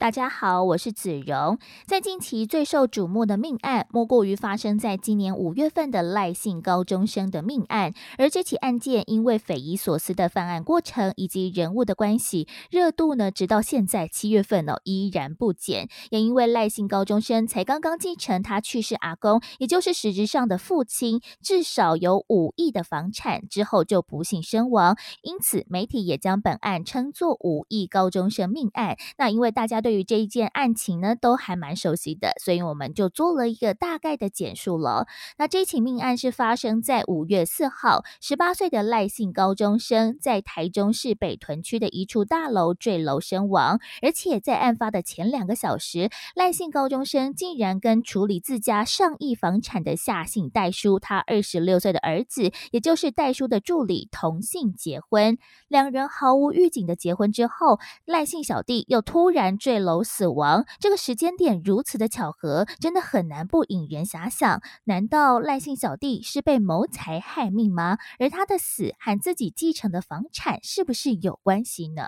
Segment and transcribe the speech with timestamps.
[0.00, 1.58] 大家好，我是子荣。
[1.84, 7.92] 在近期最受瞩目的命案，莫过于发生在今年五月份的赖姓高中生的命案。
[8.16, 15.90] 而这起案件因为匪夷所思的犯案过程以及人物的关系，热度呢，直到现在七月份哦依然不减。
[16.08, 28.96] 也因为赖姓高中生才刚刚继承他去世阿公，也就是实质上的父亲，至少有五亿的房产之后就不幸身亡，因此媒体也将本案称作五亿高中生命案。
[29.18, 35.08] 那因为大家对对于这一件案情呢，都还蛮熟悉的，所以我们就做了一个大概的简述了。
[35.36, 55.36] 那这起命案是发生在五月四号，十八岁的赖姓高中生在台中市北屯区的一处大楼坠楼身亡，而且在案发的前两个小时，赖姓高中生竟然跟处理自家上亿房产的夏姓代叔，他二十六岁的儿子，也就是代叔的助理同姓结婚。
[55.66, 59.79] 两人毫无预警的结婚之后，赖姓小弟又突然坠。
[59.80, 64.62] 楼死亡，这个时间点如此的巧合，真的很难不引人遐想。
[64.84, 67.98] 难道赖姓小弟是被谋财害命吗？
[68.18, 72.06] 而他的死和自己继承的房产是不是有关系呢？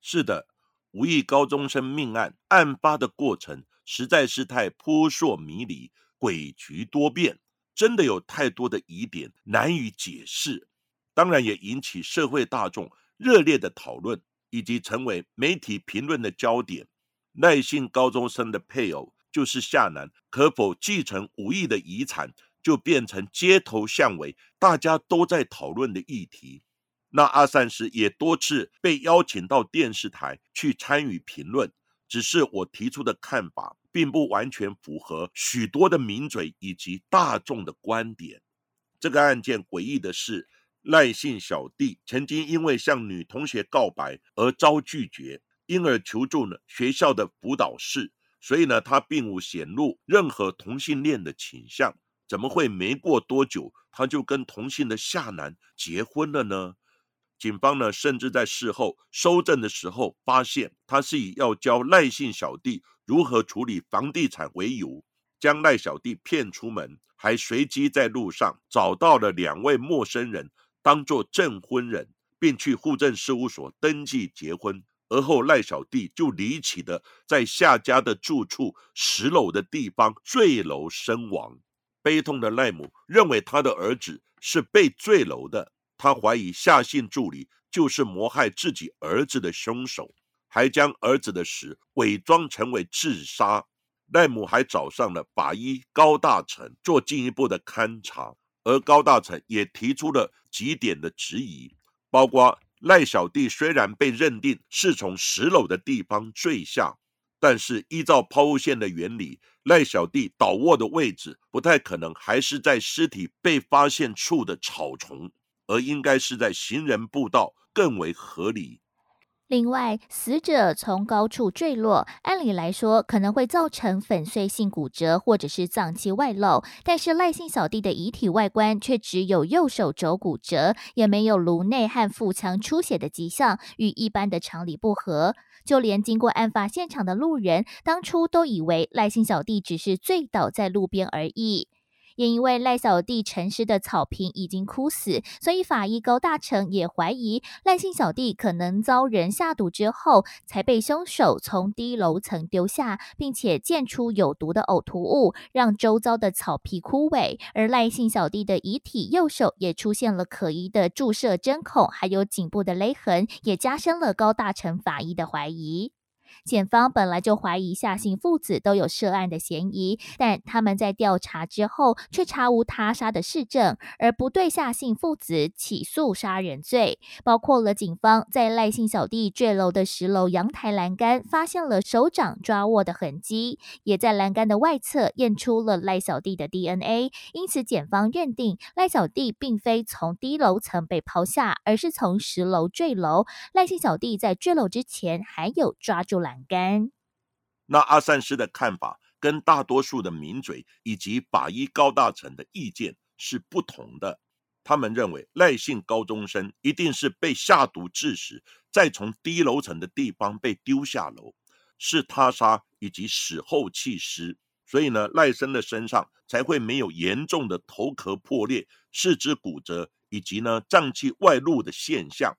[0.00, 0.46] 是的，
[0.92, 7.38] 无意高中生命案案发的过程实在是太扑朔迷离、诡谲多变，
[7.74, 10.68] 真的有太多的疑点难以解释。
[11.14, 14.20] 当然，也引起社会大众热烈的讨论。
[14.50, 16.86] 以及成为媒体评论的焦点，
[17.32, 22.32] 赖姓高中生的配偶就是夏楠，可否继承五亿的遗产，
[22.62, 26.62] 就变成街头巷尾大家都在讨论的议题。
[27.10, 31.72] 那阿善师也多次被邀请到电视台去参与评论，
[32.08, 38.42] 只是我提出的看法，并不完全符合许多的名嘴以及大众的观点。
[38.98, 40.48] 这个案件诡异的是。
[40.86, 48.12] 赖姓小弟曾经因为向女同学告白而遭拒绝，因而求助了学校的辅导室。
[48.40, 51.92] 所以呢，他并无显露任何同性恋的倾向。
[52.28, 56.74] 怎么会没过多久他就跟同性的夏男结婚了呢？
[57.36, 65.04] 警方呢，甚至在事后收证的时候，发现他是以要教赖姓小弟如何处理房地产为由，
[65.40, 70.52] 将赖小弟骗出门，还随机在路上找到了两位陌生人。
[70.86, 81.58] 当做证婚人，并去户政事务所登记结婚，而后赖小弟就离奇的在夏家的住处十楼的地方坠楼身亡。
[82.02, 90.14] 悲痛的赖母认为他的儿子是被坠楼的，他怀疑夏姓助理就是谋害自己儿子的凶手，
[90.46, 93.66] 还将儿子的死伪装成为自杀。
[94.12, 98.36] 赖母还找上了法医高大成做进一步的勘查。
[98.66, 101.76] 而高大成也提出了几点的质疑，
[102.10, 106.98] 包括赖小弟虽然被认定是从十楼的地方坠下，
[107.38, 115.30] 但是依照抛物线的原理，赖小弟倒卧的位置不太可能还是在尸体被发现处的草丛，
[115.68, 118.80] 而应该是在行人步道更为合理。
[119.48, 135.36] 另外，死者从高处坠落，按理来说可能会造成粉碎性骨折或者是脏器外露，但是赖姓小弟的遗体外观却只有右手肘骨折，也没有颅内和腹腔出血的迹象，与一般的常理不合。
[135.64, 141.68] 就连经过案发现场的路人，当初都以为赖姓小弟只是醉倒在路边而已。
[142.16, 157.38] 也因为赖小弟沉尸的草坪已经枯死，所以法医高大成也怀疑赖姓小弟可能遭人下毒之后，才被凶手从低楼层丢下，并且溅出有毒的呕吐物，让周遭的草皮枯萎。
[157.54, 165.95] 而赖姓小弟的遗体右手也出现了可疑的注射针孔，还有颈部的勒痕，也加深了高大成法医的怀疑。
[166.44, 176.98] 检方本来就怀疑夏姓父子都有涉案的嫌疑，但他们在调查之后却查无他杀的事证，而不对夏姓父子起诉杀人罪。
[177.22, 187.12] 包括了警方在赖姓小弟坠楼的十楼阳台栏杆发现了手掌抓握的痕迹，也在栏杆的外侧验出了赖小弟的 DNA。
[187.32, 193.26] 因此，检方认定赖小弟并非从低楼层被抛下，而是从十楼坠楼。
[193.52, 196.15] 赖姓小弟在坠楼之前还有抓住。
[196.18, 196.90] 栏杆。
[197.66, 204.20] 那阿善师的看法跟大多数的名嘴以及法医高大成的意见是不同的。
[204.62, 208.42] 他们认为赖姓高中生一定是被下毒致死，
[208.72, 211.34] 再从低楼层的地方被丢下楼，
[211.78, 214.36] 是他杀以及死后弃尸。
[214.66, 222.36] 所以呢，赖生的身上才会没有严重的头壳破裂、四肢骨折以及呢脏器外露的现象。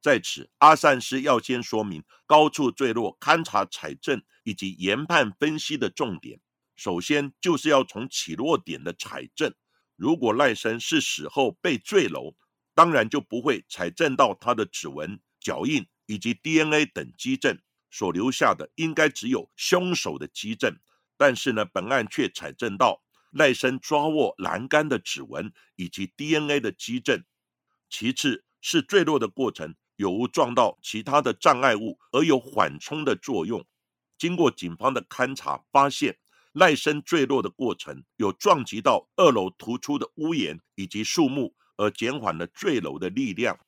[0.00, 6.40] 在此，阿善师要先说明高处坠落勘察采证以及研判分析的重点。
[6.76, 9.52] 首先就是要从起落点的采证。
[9.96, 12.36] 如果赖生是死后被坠楼，
[12.74, 17.58] 当然就不会采证到他的指纹、脚印以及 DNA 等基证，
[17.90, 20.78] 所留下的应该只有凶手的基证。
[21.16, 23.02] 但是呢，本案却采证到
[23.32, 27.24] 赖生抓握栏杆的指纹以及 DNA 的基证。
[27.90, 33.64] 其次是坠落的过程有无撞到其他的障碍物而有缓冲的作用。
[34.16, 36.18] 经过警方的勘查，发现。
[36.52, 43.60] 赖生坠落的过程有撞击到二楼突出的屋檐以及树木，而减缓了坠楼的力量。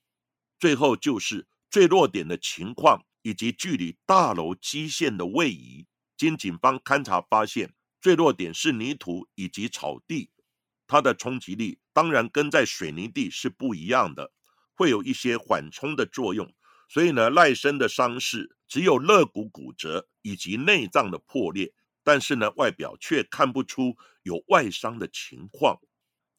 [0.58, 5.86] 最后就是坠落点的情况以及距离大楼基线的位移。
[6.16, 10.30] 经警方勘查发现，坠落点是泥土以及草地，
[10.88, 14.32] 它的冲击力当然跟在水泥地是不一样的，
[14.80, 16.50] 会有一些缓冲的作用。
[16.88, 21.74] 所以呢，赖生的伤势只有肋骨骨折以及内脏的破裂。
[22.02, 25.78] 但是呢，外表却看不出有外伤的情况。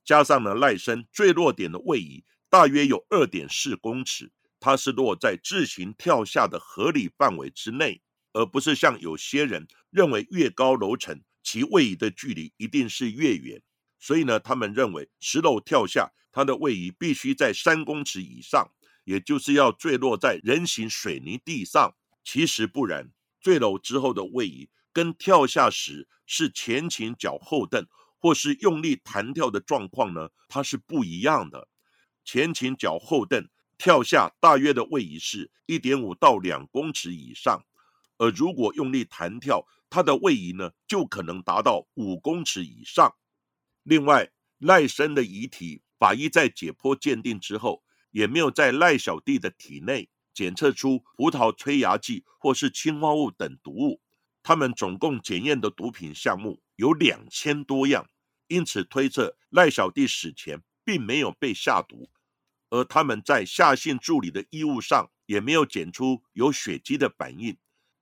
[0.03, 8.01] 加上呢，赖生坠落点的位移大约有二点四公尺，它是落在自行跳下的合理范围之内，
[8.33, 13.61] 而不是像有些人认为越高楼层其位移的距离一定是越远。
[14.01, 18.71] 所以呢，他们认为十楼跳下，它的位移必须在三公尺以上，
[19.03, 21.95] 也就是要坠落在人行水泥地上。
[22.24, 24.69] 其实不然，坠楼之后的位移。
[24.92, 27.86] 跟跳下时是前倾脚后蹬，
[28.19, 30.30] 或是用力弹跳的状况呢？
[30.50, 31.69] 它是不一样的。
[32.25, 37.63] 前倾脚后蹬跳下大约的位移是一点五到两公尺以上，
[38.18, 43.15] 而如果用力弹跳，它的位移呢就可能达到五公尺以上。
[43.83, 54.01] 另外，赖生的遗体，法医在解剖鉴定之后，也没有在赖小弟的体内检测出葡萄催芽剂或是氰化物等毒物。
[54.43, 58.09] 他们总共检验的毒品项目有两千多样，
[58.47, 62.09] 因此推测赖小弟死前并没有被下毒。
[62.69, 67.57] 而他们在夏姓助理的衣物上也没有检出有血迹的反应，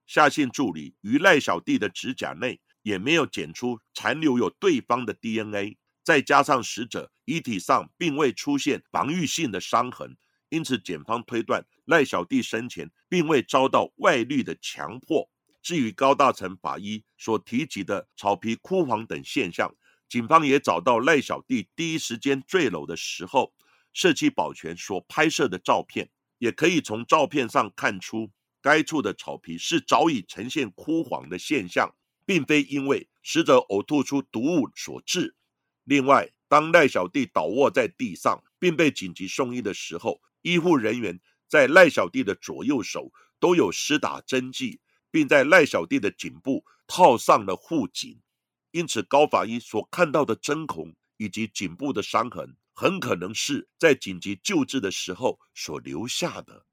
[0.06, 5.76] 夏姓助理与赖小弟的指甲内也没有检出残留有对方的 DNA。
[6.02, 10.16] 再加上死者遗体上并未出现防御性的伤痕，
[10.48, 15.30] 因此检方推断赖小弟生前并未遭到外力的强迫。
[15.62, 19.72] 至于高大成法医所提及的草皮枯黄等现象，
[20.08, 23.52] 警方也找到赖小弟第一时间坠楼的时候，
[23.92, 28.32] 社区保全所拍摄的照片，也可以从照片上看出，
[28.62, 31.94] 该处的草皮是早已呈现枯黄的现象，
[32.30, 35.34] 并非因为死者呕吐出毒物所致。
[35.82, 43.10] 另外，当赖小弟倒卧在地上，并被紧急送医的时候，医护人员在赖小弟的左右手
[43.40, 44.80] 都有施打针剂。
[45.12, 48.20] 并在赖小弟的颈部套上了护颈，
[48.70, 56.64] 因此高法医所看到的针孔以及颈部的伤痕，很可能是在紧急救治的时候所留下的。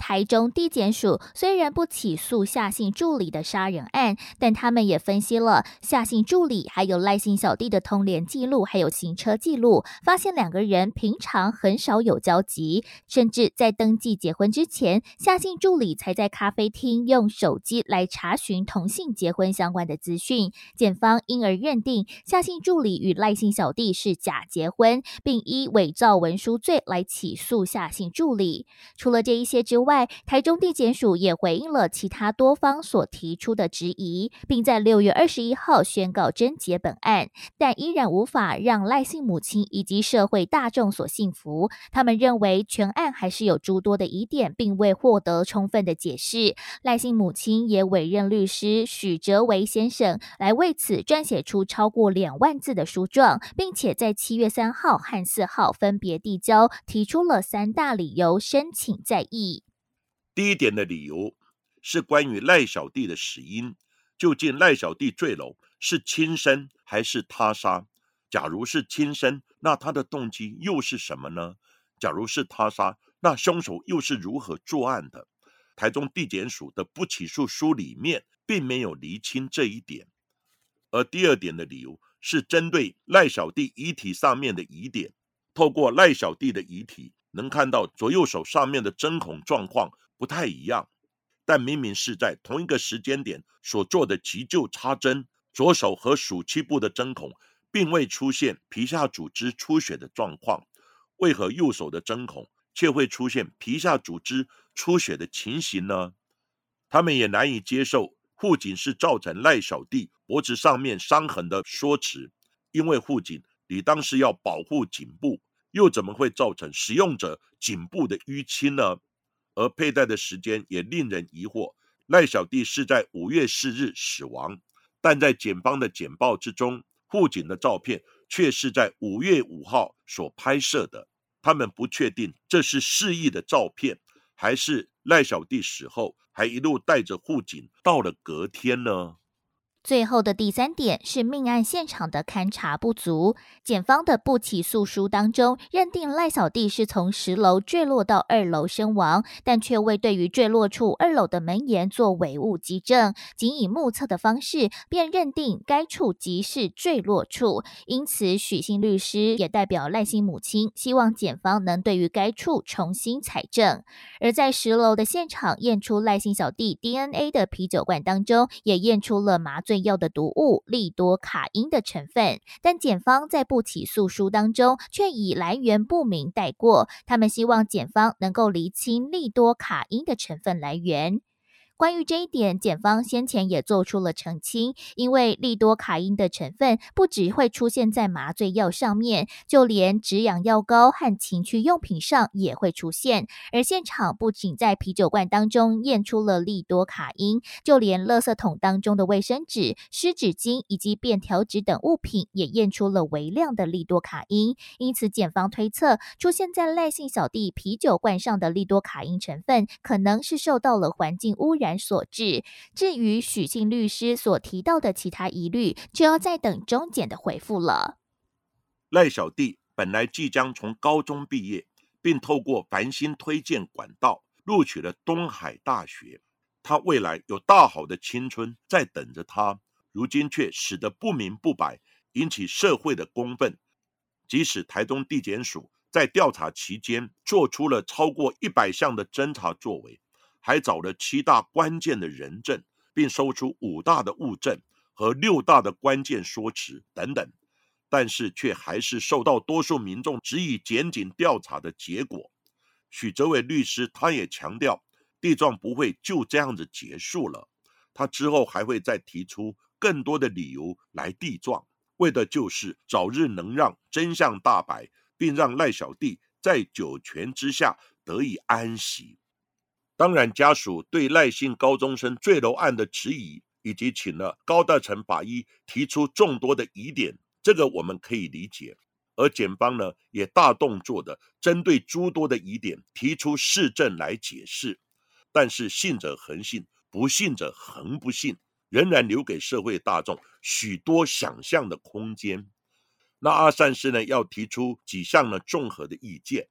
[0.00, 20.50] 台中地检署虽然不起诉夏姓助理的杀人案，但他们也分析了夏姓助理还有赖姓小弟的通联记录，还有行车记录，发现两个人平常很少有交集，甚至在登记结婚之前，夏姓助理才在咖啡厅用手机来查询同性结婚相关的资讯。
[20.74, 28.64] 检方因而认定夏姓助理与赖姓小弟是假结婚，并依伪造文书罪来起诉夏姓助理。
[28.96, 41.68] 除了这一些之外，外，台中地检署也回应了其他多方所提出的质疑，并在六月二十一号宣告侦结本案，但依然无法让赖姓母亲以及社会大众所信服。
[41.90, 46.54] 他们认为全案还是有诸多的疑点，并未获得充分的解释。
[46.82, 59.64] 赖姓母亲也委任律师许哲维先生来为此撰写出超过两万字的书状，并且在七月三号和四号分别递交，提出了三大理由申请再议。
[60.40, 61.36] 第一点的理由
[61.82, 63.76] 是关于赖小弟的死因，
[64.16, 67.86] 究竟赖小弟坠楼是轻生还是他杀？
[68.30, 71.56] 假如是轻生，那他的动机又是什么呢？
[71.98, 75.28] 假如是他杀，那凶手又是如何作案的？
[75.76, 80.08] 台中地检署的不起诉书里面并没有厘清这一点。
[80.90, 85.12] 而第二点的理由是针对赖小弟遗体上面的疑点，
[85.52, 89.90] 透过赖小弟的遗体，能看到左右手上面的针孔状况
[90.20, 90.86] 不太一样，
[91.46, 97.32] 但明明是在同一个时间点所做的急救插针，左手和鼠脐部的针孔
[97.72, 100.66] 并未出现皮下组织出血的状况，
[101.16, 106.12] 为何右手的针孔却会出现皮下组织出血的情形呢？
[106.90, 108.14] 他们也难以接受。
[108.34, 112.30] 护颈是造成赖小弟脖子上面伤痕的说辞，
[112.72, 118.98] 因为护颈理当是要保护颈部，又怎么会造成使用者颈部的淤青呢？
[119.60, 121.74] 而佩戴的时间也令人疑惑。
[122.06, 124.58] 赖小弟是在五月四日死亡，
[125.02, 131.08] 但在警方的简报之中，护警的照片却是在五月五号所拍摄的。
[131.42, 134.00] 他们不确定这是示意的照片，
[134.34, 136.16] 还是赖小弟死后。
[136.32, 139.19] 还一路带着护警到了隔天呢。
[139.82, 143.34] 最后的第三点是命案现场的勘查不足。
[143.64, 157.62] 检方的不起诉书当中认定赖小弟是从十楼坠落到二楼身亡，但却未对于坠落处二楼的门檐做伪物基证，仅以目测的方式便认定该处即是坠落处。
[157.86, 163.82] 因此，许姓律师也代表赖姓母亲，希望检方能对于该处重新采证。
[164.20, 169.69] 而在十楼的现场验出赖姓小弟 DNA 的啤酒罐当中，也验出了麻醉。
[169.70, 176.88] 最要的毒物利多卡因的成分，但检方在不起诉书当中却以来源不明带过。
[177.06, 181.20] 他们希望检方能够厘清利多卡因的成分来源。
[181.80, 193.28] 关于这一点，检方先前也做出了澄清，因为利多卡因的成分不只会出现在麻醉药上面，就连止痒药膏和情趣用品上也会出现。
[193.50, 204.54] 而现场不仅在啤酒罐当中验出了利多卡因，就连垃圾桶当中的卫生纸、湿纸巾以及便条纸等物品也验出了微量的利多卡因。
[204.76, 211.69] 因此，检方推测出现在赖姓小弟啤酒罐上的利多卡因成分，可能是受到了环境污染。
[211.78, 212.44] 所致。
[212.74, 217.98] 至于许姓律师所提到的其他疑虑，就要再等中检的回复了。
[218.88, 221.66] 赖小弟本来即将从高中毕业，
[222.02, 226.20] 并透过繁星推荐管道录取了东海大学，
[226.62, 229.60] 他未来有大好的青春在等着他，
[229.92, 231.80] 如今却死得不明不白，
[232.12, 233.56] 引起社会的公愤。
[234.26, 240.00] 即使台中地检署在调查期间做出了超过一百项的侦查作为。
[240.40, 244.60] 还找了七大关键的人证，并搜出五大的物证
[244.92, 247.30] 和六大的关键说辞等等，
[247.88, 252.30] 但是却还是受到多数民众质疑检警调查的结果。
[252.90, 254.82] 许哲伟律师他也强调，
[255.20, 257.48] 地状不会就这样子结束了，
[257.94, 261.64] 他之后还会再提出更多的理由来地状，
[261.98, 269.19] 为的就是早日能让真相大白，并让赖小弟在九泉之下得以安息。
[270.00, 278.74] 当然，家属对赖姓高中生坠楼案的质疑，以及请了高大成法医提出众多的疑点，这个我们可以理解。
[279.16, 284.80] 而检方呢，也大动作的针对诸多的疑点提出事证来解释。
[285.32, 288.38] 但是信者恒信，不信者恒不信，
[288.70, 292.48] 仍然留给社会大众许多想象的空间。
[293.18, 296.48] 那阿善师呢，要提出几项呢综合的意见。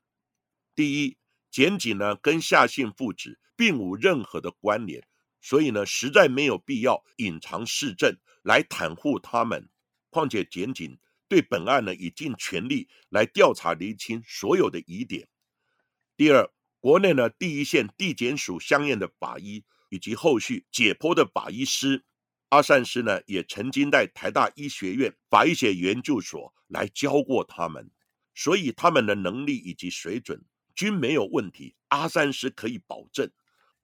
[0.76, 1.18] 第一。
[1.52, 5.06] 检警呢跟夏姓父子并无任何的关联，
[5.42, 9.70] 所以呢实在没有必要隐藏事证来袒护他们。
[10.10, 15.28] 况且检警对本案呢已尽全力来调查厘清所有的疑点。
[16.18, 22.04] 第二，国内呢第一线地检署相应的法医以及后续解剖的法医师
[22.50, 27.92] 阿善师呢也曾经在台大医学院法医学研究所来教过他们，
[28.34, 30.44] 所以他们的能力以及水准。
[30.80, 33.30] 均没有问题，阿三师可以保证。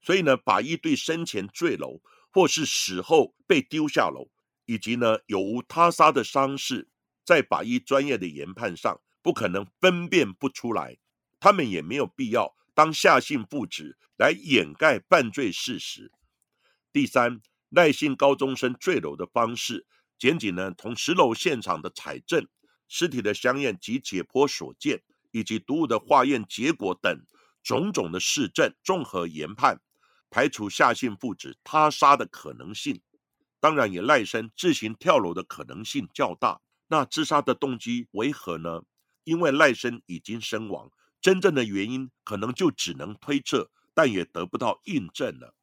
[0.02, 4.30] 所以呢，法医对生前坠楼或是死后被丢下楼，
[4.66, 6.88] 以及呢有无他杀的伤势，
[7.26, 10.98] 在法医专业的研判上不可能分辨不出来。
[11.38, 16.14] 他们也没有必要当下性父子来掩盖犯罪事实。
[16.94, 19.86] 第三，赖姓高中生坠楼的方式，
[20.18, 22.48] 检警呢从十楼现场的采证、
[22.88, 25.04] 尸体的香验及解剖所见。
[25.36, 27.22] 以及毒物的化验结果等
[27.62, 29.82] 种种的事证综合研判，
[30.30, 33.02] 排除夏姓父子他杀的可能性，
[33.60, 36.62] 当然也赖生自行跳楼的可能性较大。
[36.88, 38.84] 那自杀的动机为何呢？
[39.26, 40.90] 因为赖生已经身亡，
[41.20, 45.54] 真正的原因可能就只能推测但也得不到印证了。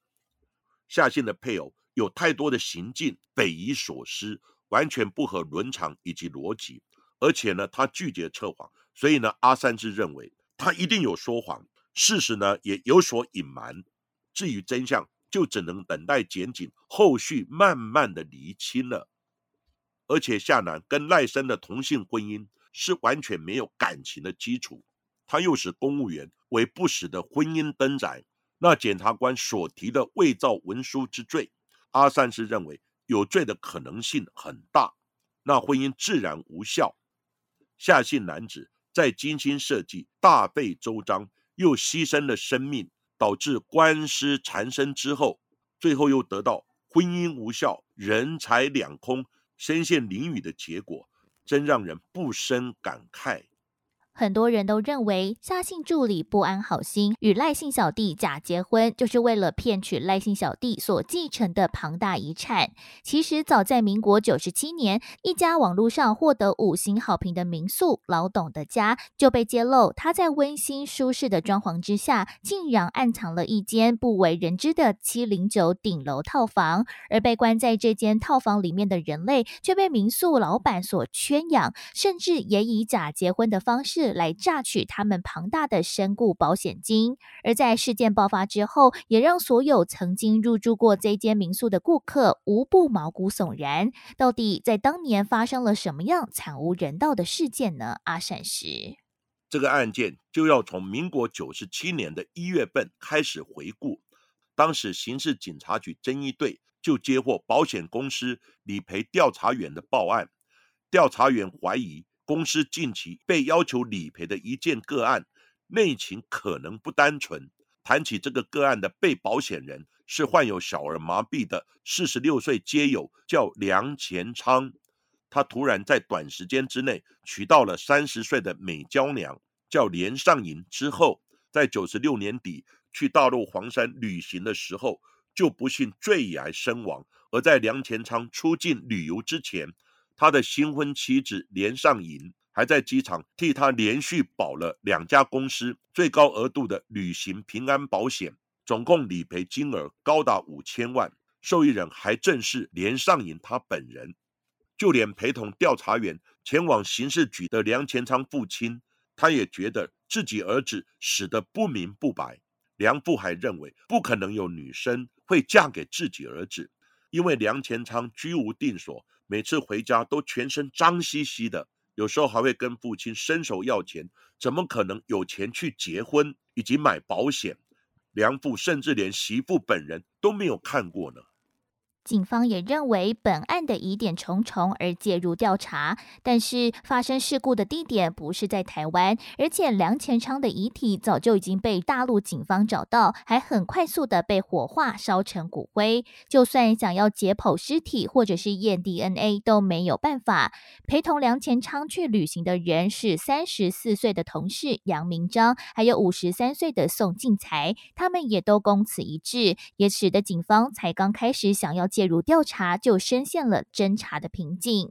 [0.86, 6.82] 夏信的配偶有太多的行径匪夷所思，完全不合伦常以及逻辑，
[7.20, 13.84] 而且呢，他拒绝测谎，所以呢，阿三志认为他一定有说谎，事实呢也有所隐瞒。
[14.32, 19.08] 至于真相，就只能等待检警后续慢慢的厘清了。
[20.06, 24.84] 而且夏楠跟赖生的同性婚姻是完全没有感情的基础，
[25.26, 28.24] 他又是公务员，为不实的婚姻登载。
[28.58, 31.50] 那检察官所提的伪造文书之罪，
[31.92, 34.94] 阿三是认为有罪的可能性很大，
[35.44, 36.96] 那婚姻自然无效。
[37.78, 45.40] 夏姓男子在精心设计、大费周章，又牺牲了生命，导致官司缠身之后，
[45.80, 49.24] 最后又得到婚姻无效、人财两空、
[49.56, 51.08] 身陷囹圄的结果，
[51.44, 53.44] 真让人不胜感慨。
[54.14, 62.72] 很多人都认为夏姓助理不安好心，与赖姓小弟假结婚，就是为了骗取赖姓小弟所继承的庞大遗产。
[63.02, 76.84] 其实早在民国九十七年，一家网络上获得五星好评的民宿“老董的家”就被揭露，他在温馨舒适的装潢之下，竟然暗藏了一间不为人知的七零九顶楼套房。
[77.08, 84.01] 而被关在这间套房里面的人类，却被民宿老板所圈养，甚至也以假结婚的方式。
[84.10, 93.90] 来榨取他们庞大的身故保险金，而在事件爆发之后，也让所有曾经入住过这间民宿的顾客无不毛骨悚然。
[94.16, 97.96] 到底在当年发生了什么样惨无人道的事件呢？
[98.04, 98.96] 阿善石，
[99.50, 104.00] 这个案件就要从民国九十七年的一月份开始回顾。
[104.54, 110.28] 当时刑事警察局侦缉队就接获保险公司理赔调查员的报案，
[110.90, 112.06] 调查员怀疑。
[112.32, 115.26] 公司近期被要求理赔的一件个案，
[115.66, 117.50] 内情可能不单纯。
[117.84, 124.72] 谈起这个个案的被保险人是患有小儿麻痹的四十六岁街友，叫梁前昌。
[125.28, 130.64] 他突然在短时间之内娶到了三十岁的美娇娘，叫连上银。
[130.70, 132.64] 之后，在九十六年底
[132.94, 135.02] 去大陆黄山旅行的时候，
[135.34, 137.04] 就不幸坠崖身亡。
[137.30, 139.74] 而在梁前昌出境旅游之前，
[140.22, 151.12] 他的新婚妻子连尚银还在机场替他连续保了两家公司最高额度的旅行平安保险，总共理赔金额高达五千万。
[151.40, 154.14] 受益人还正是连尚银他本人。
[154.78, 158.80] 就连陪同调查员前往刑事局的梁前昌父亲，
[159.16, 162.40] 他也觉得自己儿子死得不明不白。
[162.76, 166.70] 梁父还认为不可能有女生会嫁给自己儿子，
[167.10, 169.04] 因为梁前昌居无定所。
[169.32, 177.56] 每次回家都全身脏兮兮的，有时候还会跟父亲伸手要钱，怎么可能有钱去结婚以及买保险？
[178.10, 181.22] 梁父甚至连媳妇本人都没有看过呢。
[182.04, 196.04] 警方也认为本案的疑点重重而介入调查，但是发生事故的地点不是在台湾，而且梁前昌的遗体早就已经被大陆警方找到，还很快速的被火化烧成骨灰。
[196.28, 200.52] 就算想要解剖尸体或者是验 DNA 都没有办法。
[200.88, 211.88] 陪同梁前昌去旅行的人是三十四岁的同事杨明章，还有五十三岁的宋进才，他们也都供词一致，也使得警方才刚开始想要。
[211.92, 214.90] 介入调查就深陷了侦查的瓶颈，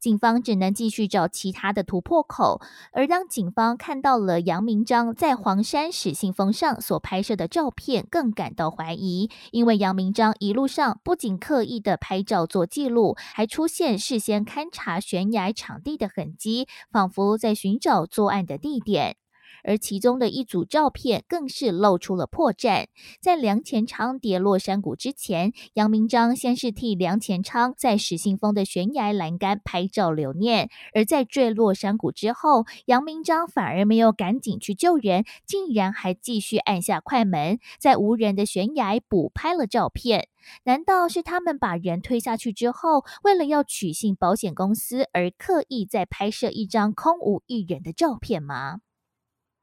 [0.00, 2.62] 警方只能继续找其他的突破口。
[2.92, 19.18] 而当警方看到了杨明章在黄山始信峰上所拍摄的照片，更感到怀疑，因为杨明章一路上不仅刻意的拍照做记录，还出现事先勘察悬崖场地的痕迹，仿佛在寻找作案的地点。
[19.64, 22.86] 而其中的一组照片更是露出了破绽。
[23.20, 40.28] 在梁前昌跌落山谷之前，杨明章先是替梁前昌在石信峰的悬崖栏杆拍照留念；而在坠落山谷之后，杨明章反而没有赶紧去救人，竟然还继续按下快门，在无人的悬崖补拍了照片。
[40.64, 48.80] 难道是他们把人推下去之后，为了要取信保险公司，而刻意在拍摄一张空无一人的照片吗？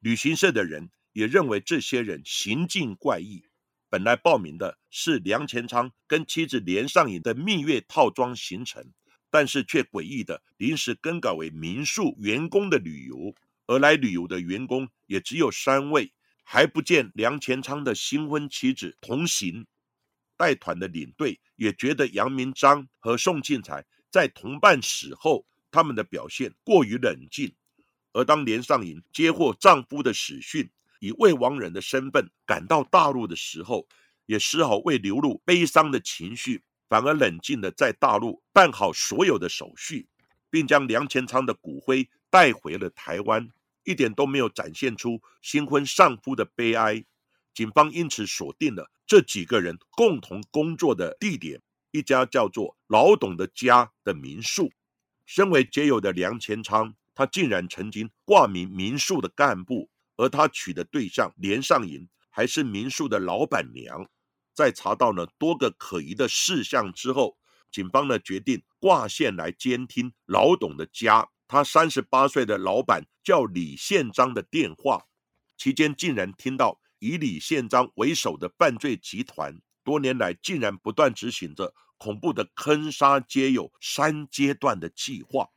[0.07, 3.43] 旅行社的人也认为这些人行径怪异。
[3.89, 8.93] 本来报名的是梁前昌跟妻子连上瘾的蜜月套装行程，
[9.29, 13.35] 但是却诡异的临时更改为民宿员工的旅游。
[13.65, 16.13] 而来旅游的员工也只有三位，
[16.45, 19.67] 还不见梁前昌的新婚妻子同行。
[20.37, 27.53] 带团的领队也觉得杨明章和宋庆才在同伴死后，他们的表现过于冷静。
[28.17, 30.67] 而当连上银接获丈夫的死讯，
[30.99, 33.87] 以未亡人的身份赶到大陆的时候，
[34.25, 40.07] 也丝毫未流露悲伤的情绪，反而冷静地在大陆办好所有的手续，
[40.49, 43.47] 并将梁前昌的骨灰带回了台湾，
[43.83, 47.05] 一点都没有展现出新婚丧夫的悲哀。
[47.53, 54.71] 警方因此锁定了这几个人共同工作的地点，一家叫做老董的家的民宿。
[55.27, 64.07] 身为街友的梁前昌，他竟然曾经挂名民宿的干部，而他娶的对象连上银还是民宿的老板娘。
[64.53, 67.35] 在查到了多个可疑的事项之后，
[67.71, 71.27] 警方呢决定挂线来监听老董的家。
[71.47, 75.07] 他三十八岁的老板叫李宪章的电话，
[75.57, 81.73] 期间竟然听到以李宪章为首的犯罪集团多年来竟然不断执行着。
[81.97, 85.49] 恐怖的坑杀皆有三阶段的计划，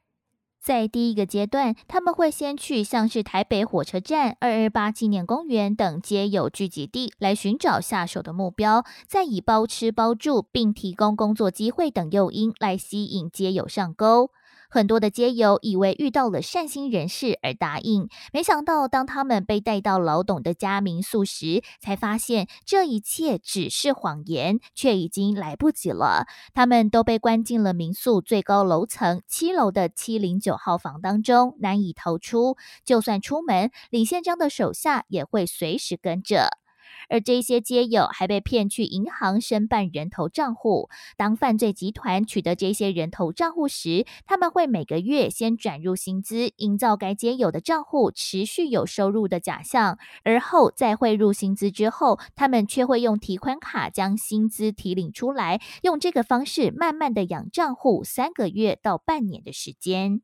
[0.63, 14.31] 在第一个阶段，他们会先去像是台北火车站、二二八纪念公园等街友聚集地来寻找下手的目标，再以包吃包住并提供工作机会等诱因来吸引街友上钩。
[14.71, 26.27] 很多的街友以为遇到了善心人士而答应，没想到当他们被带到老董的家民宿时，才发现这一切只是谎言，却已经来不及了。
[26.55, 32.57] 他们都被关进了民宿最高楼层七楼的七零九号房当中，难以逃出。
[32.85, 36.49] 就算出门，李宪章的手下也会随时跟着。
[37.11, 40.89] 而这些街友还被骗去银行申办人头账户。
[41.19, 49.99] 当犯罪集团取得这些人头账户时，他们会每个月先转入薪资，营造该街友的账户持续有收入的假象。
[50.23, 60.23] 而后再汇入薪资之后，他们却会用提款卡将薪资提领出来，用这个方式慢慢的养账户三个月到半年的时间。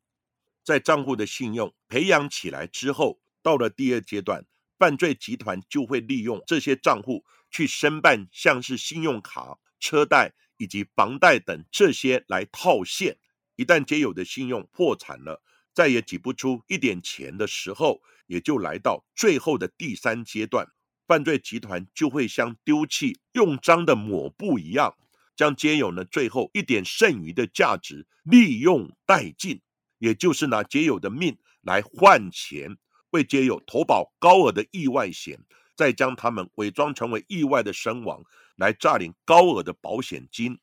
[0.62, 4.44] 在账户的信用培养起来之后，到了第二阶段。
[4.78, 13.18] 犯罪集团就会利用这些账户去申办像是信用卡、车贷以及房贷等这些来套现。
[13.56, 20.68] 一旦皆有的信用破产了，再也挤不出一点钱的时候，也就来到最后的第三阶段。
[21.06, 24.94] 犯罪集团就会像丢弃用脏的抹布一样，
[25.36, 29.62] 将皆有呢最后一点剩余的价值利用殆尽，
[29.98, 32.76] 也就是拿皆有的命来换钱。
[33.16, 35.40] 会皆有投保高额的意外险，
[35.74, 38.22] 再将他们伪装成为意外的身亡，
[38.56, 40.60] 来诈领高额的保险金。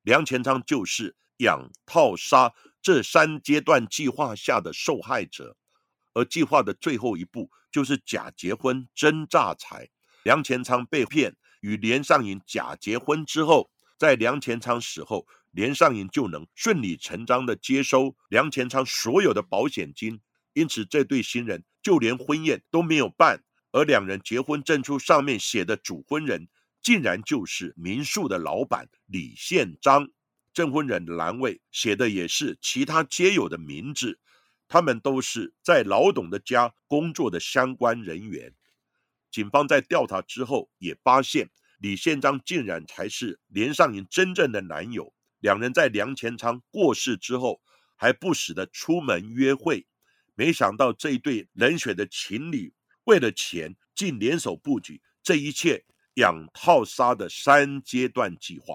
[0.00, 5.58] 梁前昌就是养套杀这三阶段计划下的受害者，
[6.14, 9.90] 而计划的最后一步就是假结婚真诈财。
[10.22, 20.22] 梁前昌被骗与连尚银假结婚之后，在梁前昌死后，连尚银就能顺理成章的接收梁前昌所有的保险金。
[20.52, 26.48] 因此，这对新人就连婚宴都没有办，而两人结婚证书上面写的主婚人，
[26.82, 30.10] 竟然就是民宿的老板李宪章，
[30.52, 34.18] 证婚人的栏位写的也是其他皆有的名字，
[34.66, 38.52] 他们都是在老董的家工作的相关人员。
[39.30, 47.62] 警方在调查之后，也发现李宪章竟然才是连上银真正的男友，两人在梁前昌过世之后，
[47.94, 49.86] 还不时的出门约会。
[50.40, 52.72] 没想到这一对冷血的情侣，
[53.04, 58.74] 为了钱竟联手布局这一切养套杀的三阶段计划。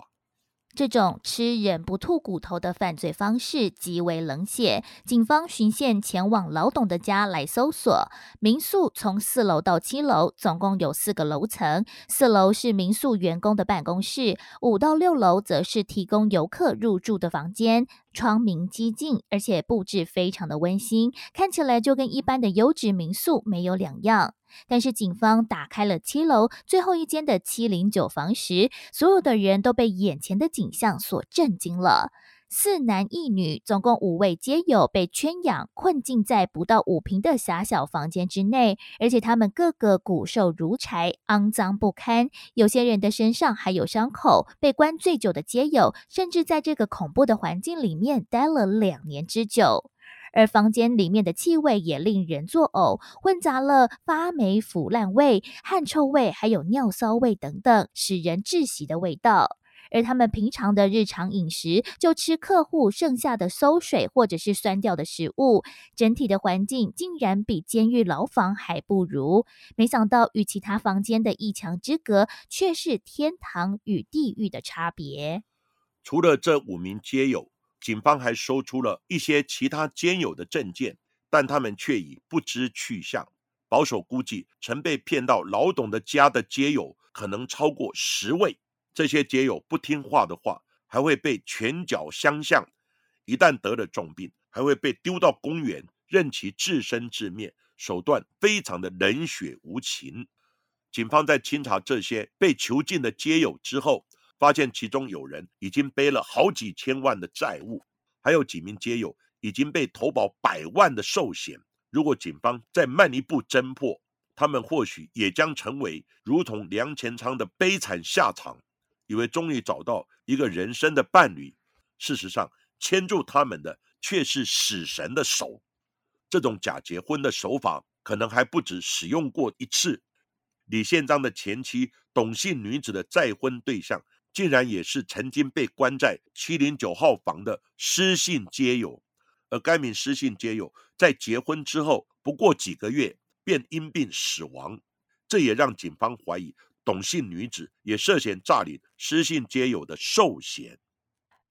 [0.75, 4.83] 这种吃人不吐骨头的犯罪方式极为冷血。
[5.05, 8.09] 警方循线前往老董的家来搜索
[8.39, 11.85] 民宿，从四楼到七楼，总共有四个楼层。
[12.09, 17.87] 四楼是民宿员工的办公室，五到六楼则是提供游客入住的房间。
[18.13, 24.33] 窗明几净，而且布置非常的温馨，看起来就跟一般的优质民宿没有两样。
[24.67, 32.11] 但是警方打开了七楼最后一间的七零九房时，所有的人都被眼前的景象所震惊了。
[32.47, 42.29] 四男一女，总共五位街友被圈养，困境在不到五平的狭小房间之内，而且他们个个骨瘦如柴，肮脏不堪。
[42.53, 44.47] 有些人的身上还有伤口。
[44.59, 49.89] 被关最久的街友，甚至在这个恐怖的环境里面待了两年之久。
[50.35, 59.57] 而房间里面的气味也令人作呕，混杂了发霉腐烂味、汗臭味，还有尿骚味等等，使人窒息的味道。
[59.91, 65.63] 而他们平常的日常饮食就吃客户剩下的馊水或者是酸掉的食物，
[65.95, 69.45] 整体的环境竟然比监狱牢房还不如。
[69.77, 75.43] 没想到与其他房间的一墙之隔，却是天堂与地狱的差别。
[76.03, 77.54] 除了这五名街友。
[77.85, 80.97] 警方还搜出了一些其他监友的证件，
[81.29, 83.31] 但他们却已不知去向。
[83.69, 88.57] 保守估计，曾被骗到老董的家的街友可能超过十位。
[88.91, 92.63] 这些街友不听话的话，还会被拳脚相向；
[93.25, 100.27] 一旦得了重病，还会被丢到公园，任其自生自灭，手段非常的冷血无情。
[100.91, 107.83] 警方在清查这些被囚禁的街友之后，发现其中有人已经背了好几千万的债务，
[108.21, 111.59] 还有几名街友已经被投保百万的寿险。
[111.89, 114.01] 如果警方再慢一步侦破，
[114.35, 118.59] 他们或许也将成为如同梁前昌的悲惨下场。
[119.07, 121.55] 以为终于找到一个人生的伴侣，
[121.99, 125.61] 事实上牵住他们的却是死神的手。
[126.27, 130.01] 这种假结婚的手法，可能还不止使用过一次。
[130.65, 134.03] 李宪章的前妻董姓女子的再婚对象，
[134.35, 139.01] 竟然也是曾经被关在七零九号房的失信街友，
[139.49, 144.81] 而该名失信街友在结婚之后不过几个月便因病死亡，
[145.29, 150.77] 这也让警方怀疑董姓女子也涉嫌诈领失信街友的寿险。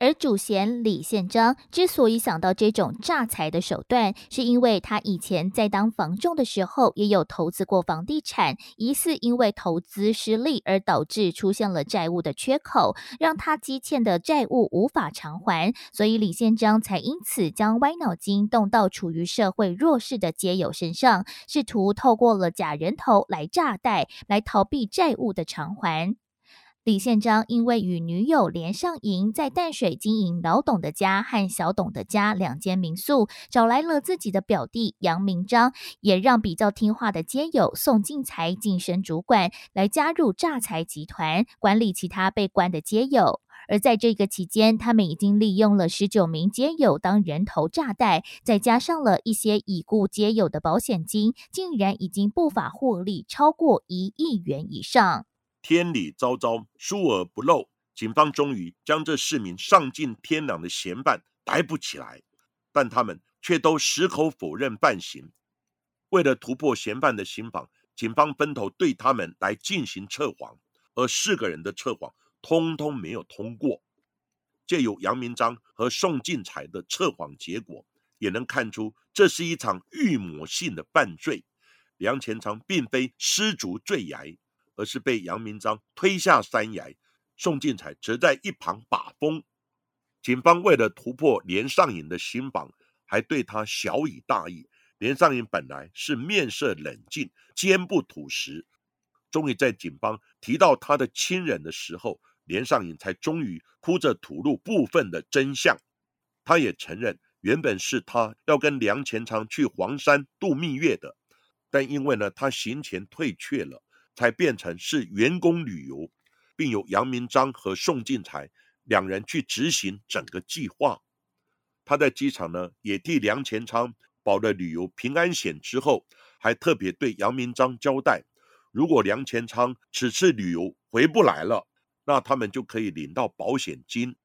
[0.01, 26.15] 而主嫌李宪章之所以想到这种诈财的手段，是因为他以前在当房仲的时候也有投资过房地产，疑似因为投资失利而导致出现了债务的缺口，让他积欠的债务无法偿还，所以李宪章才因此将歪脑筋动到处于社会弱势的街友身上，试图透过了假人头来诈贷，来逃避债务的偿还。
[26.85, 43.41] 李宪章因为与女友连上营在淡水经营老董的家和小董的家两间民宿，找来了自己的表弟杨明章，也让比较听话的街友宋进财晋升主管，来加入诈财集团管理其他被关的街友。
[43.67, 55.25] 而在这个期间，他们已经利用了十九名街友当人头炸弹，再加上了一些已故街友的保险金，竟然已经不法获利超过一亿元以上。
[55.67, 57.71] 天理昭昭，疏而不漏。
[57.95, 62.23] 警方终于将这四名丧尽天良的嫌犯逮捕起来，
[62.71, 65.33] 但他们却都矢口否认犯行。
[66.11, 70.59] 为了突破嫌犯的刑房，警方分头对他们来进行测谎，
[70.97, 73.83] 而四个人的测谎通通没有通过。
[74.67, 77.87] 借由杨明章和宋进财的测谎结果，
[78.19, 81.43] 也能看出这是一场预谋性的犯罪。
[81.97, 84.37] 梁前昌并非失足坠崖。
[84.77, 86.95] 而是被杨明章推下山崖，
[87.37, 89.43] 宋进财则在一旁把风。
[90.23, 92.73] 警方为了突破连上瘾的心防，
[93.05, 94.69] 还对他小以大义。
[94.99, 98.65] 连上瘾本来是面色冷静、坚不吐实，
[99.31, 105.77] 终于在警方提到他的亲人的时候，连上瘾才终于哭着吐露部分的真相。
[106.45, 111.17] 他也承认，原本是他要跟梁前昌去黄山度蜜月的，
[111.71, 113.83] 但因为呢，他行前退却了。
[114.15, 116.11] 才变成是员工旅游，
[116.57, 118.51] 并由杨明章和宋进财
[118.85, 121.01] 两人去执行整个计划。
[121.85, 126.07] 他在机场呢，也替梁前昌保了旅游平安险，之后
[126.39, 128.25] 还特别对杨明章交代：
[128.73, 131.69] 如果梁前昌此次旅游回不来了，
[132.07, 134.17] 那他们就可以领到保险金。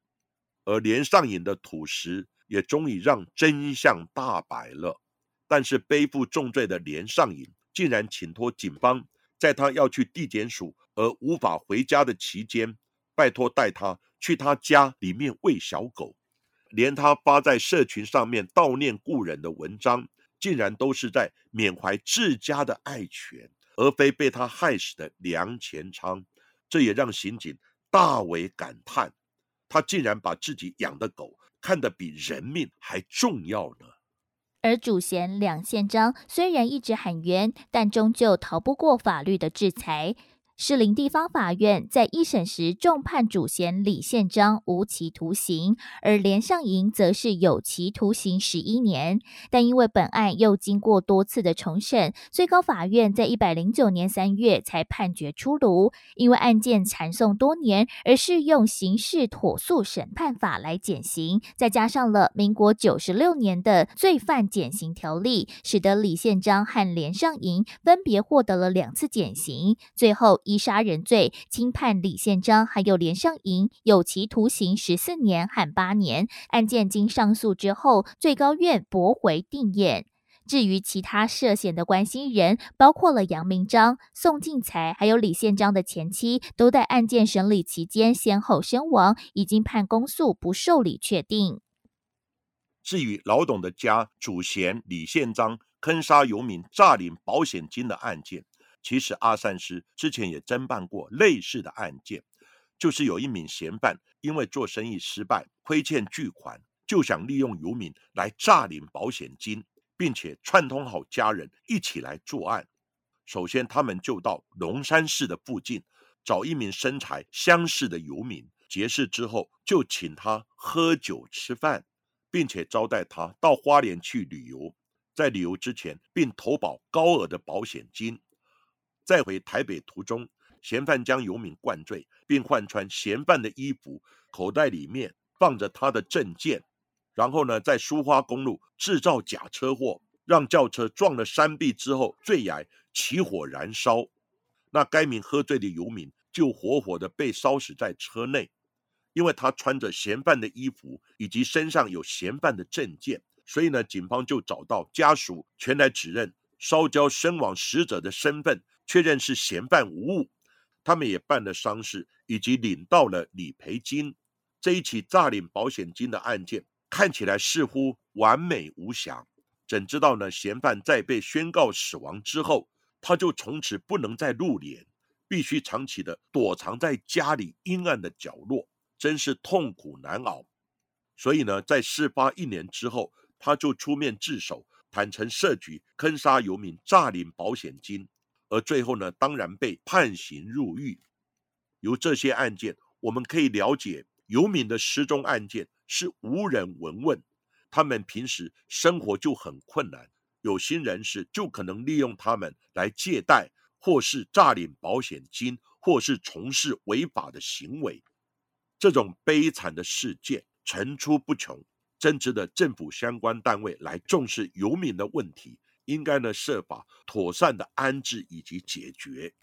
[0.65, 5.01] 而连上瘾的土石也终于让真相大白了。
[5.47, 9.07] 但是背负重罪的连上瘾竟然请托警方。
[9.39, 12.77] 在他要去地检署而无法回家的期间，
[13.15, 16.15] 拜托带他去他家里面喂小狗，
[16.69, 20.07] 连他发在社群上面悼念故人的文章，
[20.39, 26.25] 竟然都是在缅怀自家的爱犬，而非被他害死的梁前昌。
[26.67, 27.57] 这也让刑警
[27.89, 29.11] 大为感叹，
[29.67, 33.85] 他竟然把自己养的狗看得比人命还重要呢。
[34.61, 40.15] 而主嫌两宪章虽然一直喊冤，但终究逃不过法律的制裁。
[40.61, 49.21] 士林地方法院在一审时重判主嫌李宪章无期徒刑，而连上营则是有期徒刑十一年。
[49.49, 55.93] 但因为本案又经过多次的重审，最高法院在一百零九年三月才判决出炉。
[56.15, 70.41] 因为案件缠讼多年，而适用刑事妥速审判法来减刑，再加上了民国九十六年的罪犯减刑条例，使得李宪章和连上营分别获得了两次减刑，最后。
[70.49, 76.27] 依杀人罪，轻判李宪章还有连上营有期徒刑十四年和八年。
[76.47, 80.07] 案件经上诉之后，最高院驳回定验。
[80.47, 91.61] 至于其他涉嫌的关心人，包括了杨明章、宋进财，还有李宪章的前妻，都在案件审理期间先后身亡，已经判公诉不受理确定。
[92.81, 98.43] 至于老董的家主嫌李宪章坑杀游民、诈领保险金的案件。
[98.81, 102.23] 其实阿善师之前也侦办过类似的案件，
[102.77, 109.63] 就是有一名嫌犯因为做生意失败，亏欠巨款，就想利用游民来诈领保险金，
[109.97, 112.67] 并且串通好家人一起来作案。
[113.25, 115.83] 首先，他们就到龙山市的附近
[116.23, 121.85] 找一名身材相似的游民结识之后，就请他喝酒吃饭，
[122.31, 124.73] 并且招待他到花莲去旅游。
[125.13, 128.19] 在旅游之前，并投保高额的保险金。
[129.09, 130.29] 在回台北途中，
[130.61, 136.63] 嫌犯将游民灌醉，并换穿嫌犯的衣服，口袋里面放着他的证件，
[137.15, 144.05] 然后呢，在苏花公路制造假车祸，让轿车撞了山壁之后坠崖起火燃烧。
[144.69, 148.51] 那该名喝醉的游民就活活的被烧死在车内，
[149.13, 158.63] 因为他穿着嫌犯的衣服，以及身上有嫌犯的证件，所以呢，警方就找到家属前来指认烧焦身亡死者的身份。
[158.85, 160.31] 确认是嫌犯无误，
[160.83, 164.15] 他们也办了丧事，以及领到了理赔金。
[164.59, 169.27] 这一起诈领保险金的案件看起来似乎完美无瑕。
[169.67, 170.31] 怎知道呢？
[170.31, 172.67] 嫌犯在被宣告死亡之后，
[172.99, 174.83] 他就从此不能再露脸，
[175.27, 178.67] 必须长期的躲藏在家里阴暗的角落，
[178.97, 180.43] 真是痛苦难熬。
[181.15, 188.07] 所以呢，在事发一年之后，他就出面自首，坦诚设局坑杀游民，诈领保险金。
[188.49, 190.99] 而最后呢，当然被判刑入狱。
[191.81, 197.23] 由这些案件，我们可以了解，游民的失踪案件是无人闻问，
[197.69, 200.09] 他们平时生活就很困难，
[200.41, 208.03] 有心人士就可能利用他们来借贷，或是诈领保险金，或是从事违法的行为。
[208.79, 211.63] 这种悲惨的事件层出不穷，
[211.99, 215.59] 真值的政府相关单位来重视游民的问题。
[215.89, 219.33] 应该呢设法妥善的安置以及解决。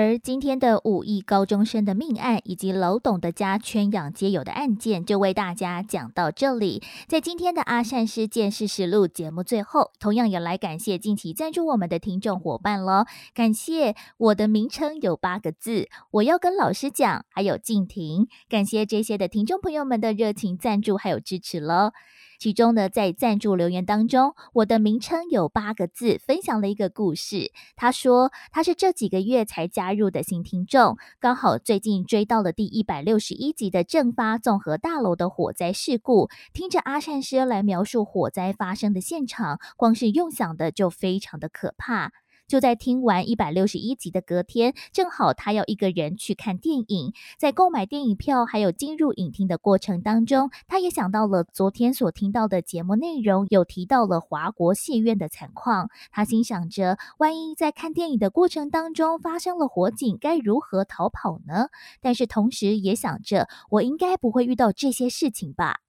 [0.00, 6.80] 而今天的五亿高中生的命案，以及老董的家圈养皆有的案件，就为大家讲到这里。
[7.08, 13.06] 在今天的阿善师见事实录节目最后，同样也来感谢近期赞助我们的听众伙伴喽。
[13.34, 21.90] 感谢我的名称有八个字，我要跟老师讲，还有静婷，感谢这些的听众朋友们的热情赞助还有支持喽。
[22.38, 27.50] 其中呢，在赞助留言当中，我的名称有八个字，分享了一个故事。
[27.74, 42.12] 他说他是这几个月才加入的新听众，刚好最近追到了第一百六十一集的正发综合大楼的火灾事故，听着阿善师来描述火灾发生的现场，光是用想的就非常的可怕。
[42.48, 55.90] 就在听完一百六十一集的隔天，正好他要一个人去看电影，在购买电影票还有进入影厅的过程当中，他也想到了昨天所听到的节目内容，有提到了华国戏院的惨况。
[56.10, 61.68] 他心想着，万一在看电影的过程当中发生了火警，该如何逃跑呢？
[62.00, 65.80] 但是同时也想着，我应该不会遇到这些事情吧。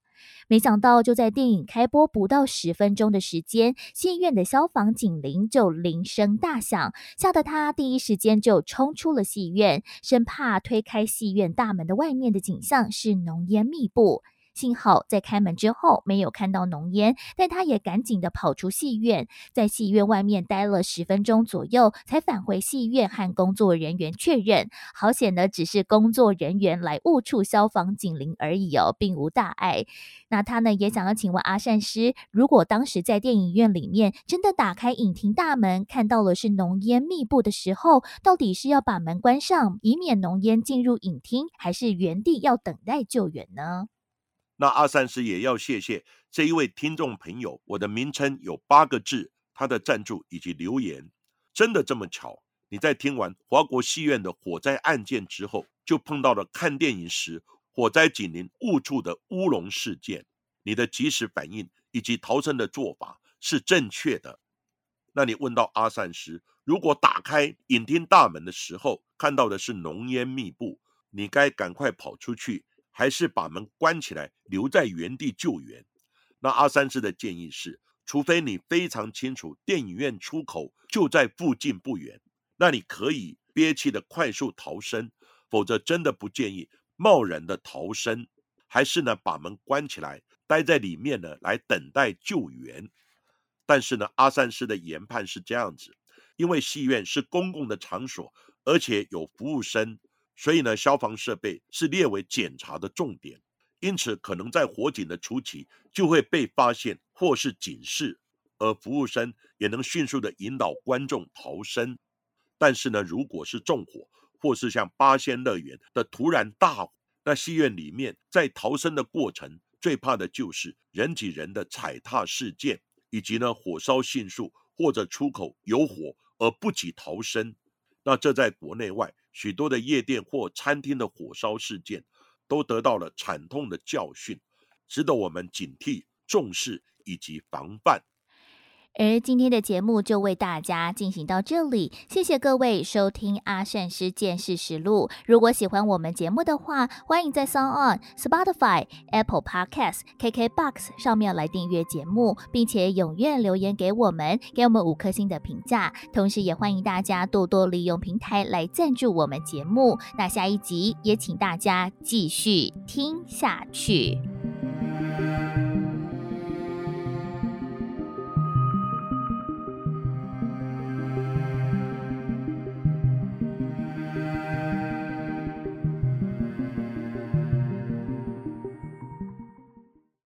[0.48, 14.24] 没想到，就在电影开播不到十分钟的时间，戏院的消防警铃就铃声大响，吓得他第一时间就冲出了戏院，生怕推开戏院大门的外面的景象是浓烟密布。
[14.60, 24.68] 幸好在开门之后没有看到浓烟，但他也赶紧的跑出戏院，在戏院外面待了十分钟左右，才返回戏院和工作人员确认。
[24.94, 29.86] 好险的只是工作人员来误触消防警铃而已哦，并无大碍。
[30.28, 43.88] 那他呢也想要请问阿善师，如果当时在电影院里面真的打开影厅大门，看到了是浓烟密布的时候，到底是要把门关上，以免浓烟进入影厅，还是原地要等待救援呢？
[44.62, 51.10] 那阿善师也要谢谢这一位听众朋友，我的名称有八个字，他的赞助以及留言，
[51.54, 52.44] 真的这么巧？
[52.68, 57.42] 你在听完华国戏院的火灾案件之后，就碰到了看电影时
[57.72, 60.26] 火灾警邻误触的乌龙事件，
[60.64, 64.42] 你的及时反应以及逃生的做法是正确的。
[65.14, 70.82] 那你问到阿善师，如果打开影厅大门的时候看到的是浓烟密布，
[71.12, 72.66] 你该赶快跑出去？
[73.00, 75.86] 还是把门关起来，留在原地救援。
[76.40, 82.20] 那阿三师的建议是，除非你非常清楚电影院出口就在附近不远，
[82.58, 85.10] 那你可以憋气的快速逃生，
[85.50, 88.28] 否则真的不建议贸然的逃生。
[88.68, 92.90] 还是呢，把门关起来，待在里面呢，来等待救援。
[93.66, 95.96] 但是呢，阿三师的研判是这样子，
[96.36, 98.34] 因为戏院是公共的场所，
[98.66, 99.98] 而且有服务生。
[100.42, 103.42] 所以呢，消防设备是列为检查的重点，
[103.82, 108.22] 因此可能在火警的初期就会被发现或是警示。
[108.58, 112.00] 而服务生也能迅速的引导观众逃生。
[112.58, 114.08] 但是呢，如果是纵火，
[114.40, 116.94] 或是像八仙乐园的突然大火，
[117.26, 122.80] 那戏院里面在逃生的过程，最怕的就是人挤人的踩踏事件，
[123.10, 127.54] 以及呢火烧迅速或者出口有火而不及逃生。
[128.04, 132.04] 那这在国内外许多的夜店或餐厅的火烧事件，
[132.48, 134.40] 都得到了惨痛的教训，
[134.88, 138.04] 值得我们警惕、重视以及防范。
[138.98, 145.10] 而今天的节目就为大家进行到这里，谢谢各位收听阿善师见识实录。
[145.26, 155.94] 如果喜欢我们节目的话，欢迎在 s o n On、Spotify、Apple Podcasts、KKBox 上面来订阅节目，并且踊跃留言给我们，给我们五颗星的评价。
[156.12, 159.98] 同时，也欢迎大家多多利用平台来赞助我们节目。
[160.18, 164.18] 那下一集也请大家继续听下去。